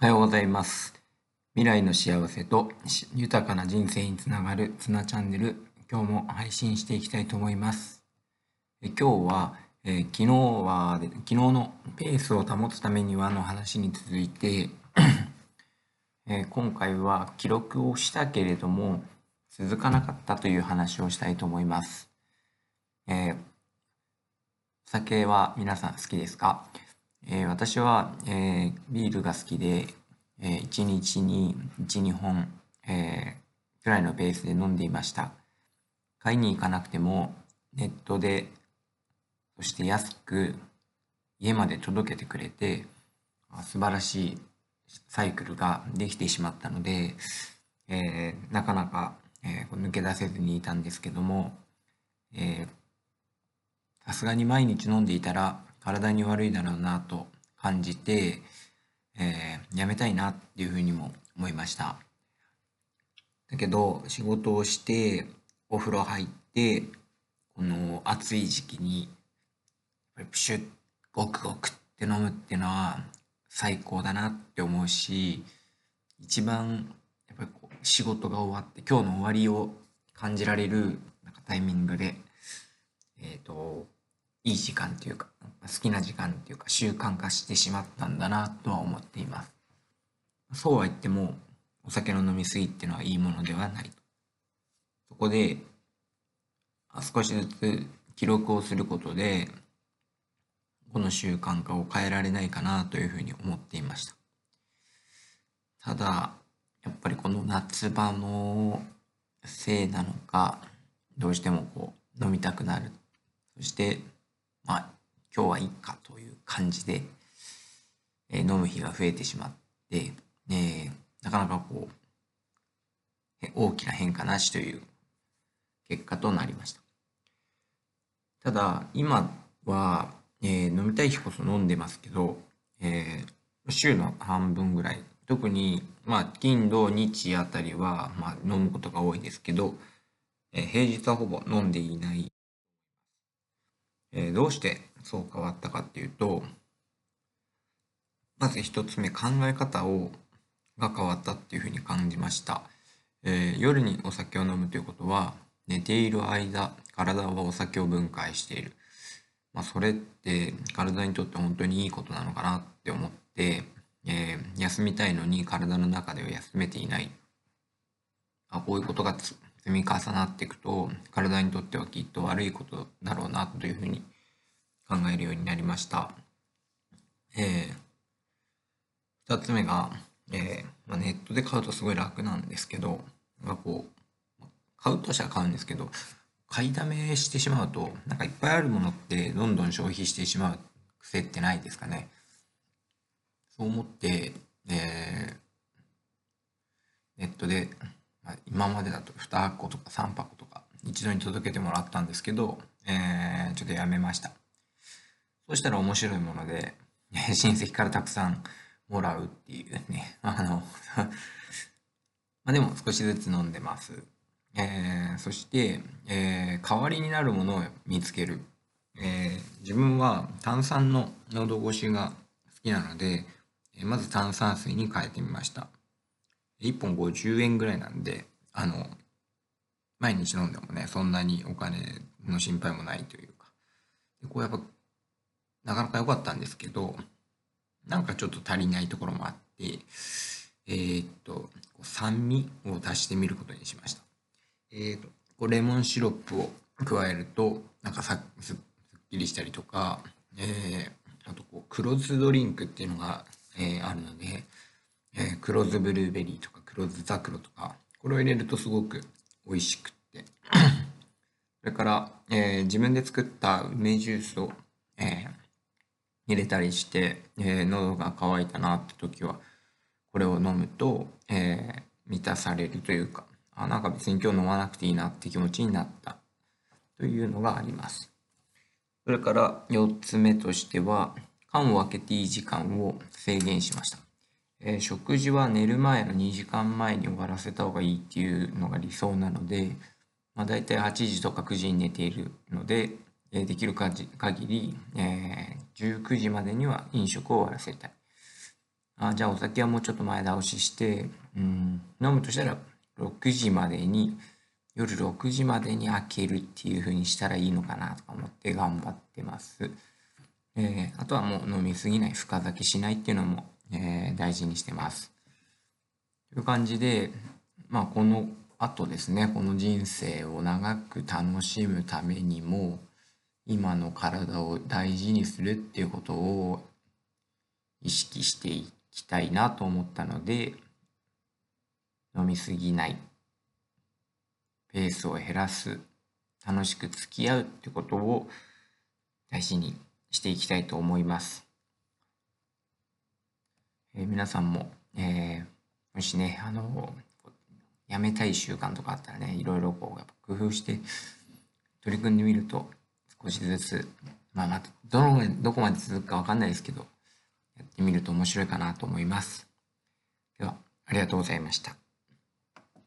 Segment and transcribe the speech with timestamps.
[0.00, 0.94] おはようございます。
[1.56, 2.70] 未来の幸せと
[3.16, 5.56] 豊かな人生につながるツナチャンネル、
[5.90, 8.04] 今日も配信していきたいと思います。
[8.80, 14.70] え今日は、え昨日は、昨日のペースを保つためにはの話に続いて、
[16.28, 19.02] え今回は記録をしたけれども
[19.50, 22.08] 続かなかったという話をしたいと思います。
[23.08, 23.36] えー
[24.86, 26.64] お酒は皆さん好きですか？
[27.30, 29.86] えー私は、えービールが好きで、
[30.40, 32.48] え1日に1、2本、
[32.88, 35.32] えーくらいのペースで飲んでいました。
[36.20, 37.34] 買いに行かなくても
[37.74, 38.48] ネットで、
[39.56, 40.54] そして安く
[41.38, 42.86] 家まで届けてくれて、
[43.50, 44.38] あ素晴らしい
[45.08, 47.14] サイクルができてしまったので、
[47.88, 51.52] えーなかなか、えー抜け出せずにいたんですけども、
[54.06, 58.42] さすがに毎日飲んでいたら体に悪いだろうなと感じて、
[59.18, 61.96] えーやめたいなっていうふうにも思いました。
[63.50, 65.26] だけど仕事をして
[65.68, 66.82] お風呂入って
[67.54, 69.08] この暑い時期に
[70.30, 70.64] プシュッ
[71.12, 73.00] ゴクゴクって飲むっていうのは
[73.48, 75.42] 最高だなって思うし
[76.18, 76.94] 一番
[77.28, 79.70] やっぱりこう仕事が終わって今日の終わりを
[80.14, 82.14] 感じられるなんかタイミングで
[83.20, 83.86] えっ、と
[84.44, 85.28] いい時間っていうか
[85.62, 89.52] 好きな時間っていうか習慣化してしまったんだなとは思っています。
[90.52, 91.34] そうは言っても
[91.84, 93.90] お酒の飲み過ぎっていうのはいいものではない
[95.08, 95.58] そこで
[97.14, 99.48] 少しずつ記録をすることで
[100.92, 104.16] この習慣化を変えられないかなというふうに思っていました。
[105.80, 106.32] ただ
[106.84, 108.82] やっぱりこの夏場の
[109.44, 110.58] せいなのか
[111.16, 112.90] どうしてもこう飲みたくなる。
[113.56, 114.00] そして
[114.64, 114.97] まあ
[115.34, 117.02] 今日はいいかという感じで、
[118.30, 119.52] えー飲む日が増えてしまっ
[119.90, 120.12] て、
[120.50, 120.90] えー
[121.22, 121.88] なかなかこ
[123.42, 124.82] う大きな変化なしという
[125.88, 126.80] 結果となりました。
[128.42, 129.30] ただ今
[129.64, 130.12] は、
[130.42, 132.38] えー飲みたい日こそ飲んでますけど、
[132.80, 135.04] えー週の半分ぐらい。
[135.26, 139.74] 特に、まあ、金土日あたりは、まあ、飲むことが多いですけど、
[140.52, 142.32] えー平日はほぼ飲んでいない。
[144.12, 146.42] えーどうしてそう変わったかっていうと
[148.38, 150.10] まず一つ目考え方を
[150.78, 152.62] が変わったっていうふうに感じました、
[153.24, 155.34] えー夜にお酒を飲むということは
[155.66, 158.72] 寝ている間体はお酒を分解している、
[159.52, 163.64] まあ、それって体にとって本当にいいことなのかなって思って、
[164.06, 167.10] えー休みたいのに体の中では休めていない。
[168.50, 174.02] あこういうことが積み重なっていくと体にとってはきっと悪いことだろうなというふうに
[174.88, 176.10] 考えるようになりました。
[177.36, 179.90] えー、2つ目が、
[180.32, 183.00] えーまあ、ネットで買うとすごい楽なんですけど、
[183.40, 184.44] まあ、こう
[184.76, 185.90] 買うとしたら買うんですけど
[186.48, 190.58] 買いだめしてしまうとなんかいっぱいあるものってどんどん消費してしまう
[191.00, 192.08] 癖ってないですかね。
[193.56, 194.32] そう思って、
[194.70, 195.36] えー
[197.18, 197.68] ネットで
[198.22, 204.30] まあ今までだと2箱とか3箱とか一度に届けてもらったんですけど、えーちょっとやめました。
[205.48, 206.74] そしたら面白いもので、
[207.32, 208.44] 親戚からたくさん
[208.88, 210.62] もらうっていうね、 あの、
[212.44, 214.04] まあでも少しずつ飲んでます。
[214.54, 218.40] えーそして、えー代わりになるものを見つける。
[218.96, 223.24] えー自分は炭酸の喉越しが好きなので、
[223.74, 225.68] えまず炭酸水に変えてみました。
[226.60, 228.88] 1本50円ぐらいなんで、あの、
[229.98, 233.52] 毎日飲んでもね、そんなにお金の心配もないというか。
[234.28, 234.60] こうやっぱ、
[235.68, 236.96] なかなか良かったんですけど、
[237.86, 239.78] なんかちょっと足りないところもあって、
[240.66, 241.50] えーっと、
[241.82, 244.00] 酸味を足してみることにしました。
[244.72, 245.00] えーっ
[245.38, 246.50] と、レモンシロップを
[246.86, 248.56] 加えると、なんかさすっ
[249.10, 250.00] きりしたりとか、
[250.38, 250.98] えー
[251.30, 253.26] あとこう黒酢ドリンクっていうのが、
[253.58, 254.44] えーあるので、
[255.14, 259.02] えー黒酢ブルーベリーとか黒酢ザクロとかこれを入れるとすごく
[259.46, 260.24] 美味しくって
[261.60, 264.50] それから、えー自分で作った梅ジュースを、
[266.28, 269.40] 入れたりして、えー喉が渇いたなって時は
[270.12, 276.16] これを飲むと、えー満たされるというかあなんか別に今日飲まなくていいなって気持ちになった
[276.98, 278.10] というのがあります。
[279.04, 281.14] それから4つ目としては
[281.50, 283.98] 缶を開けていい時間を制限しました。
[284.60, 289.76] えー食事は寝る前の2時間前に終わらせた方がいいっていうのが理想なので、
[290.34, 292.90] まあ、大体8時とか9時に寝ているので、
[293.32, 294.08] えできる限
[294.46, 297.92] り、えー19時までには飲食を終わらせたい。
[299.00, 302.56] あじゃあお酒はもうちょっと前倒しして、うん、飲むとしたら
[302.98, 304.18] 6時までに
[304.74, 309.70] 夜6時までに開けるっていう風にしたらいいのかなとか思って頑張ってます。
[310.56, 315.12] えー、あとはもう飲みすぎない深酒しないっていうのも、えー、大事にしてます。
[316.32, 317.10] という感じで、
[317.68, 318.28] まあ、この
[318.58, 322.80] 後ですねこの人生を長く楽しむためにも
[323.50, 326.62] 今の体を大事にするっていうことを
[327.80, 330.52] 意識していきたいなと思ったので
[332.14, 332.98] 飲みすぎない
[334.70, 335.80] ペースを減らす
[336.46, 338.28] 楽しく付き合うってことを
[339.30, 339.74] 大事に
[340.10, 341.46] していきたいと思います。
[343.94, 345.44] えー、皆さんも、えー、
[345.94, 346.94] もしねあの
[347.86, 350.80] やめたい習慣とかあったらねいろいろこう工夫して
[351.82, 352.70] 取り組んでみると
[353.22, 353.88] 少しずつ
[354.32, 356.86] まあまたどのどこまで続くかわかんないですけど
[357.56, 359.48] やってみると面白いかなと思います。
[360.38, 360.56] では
[360.86, 361.76] ありがとうございました。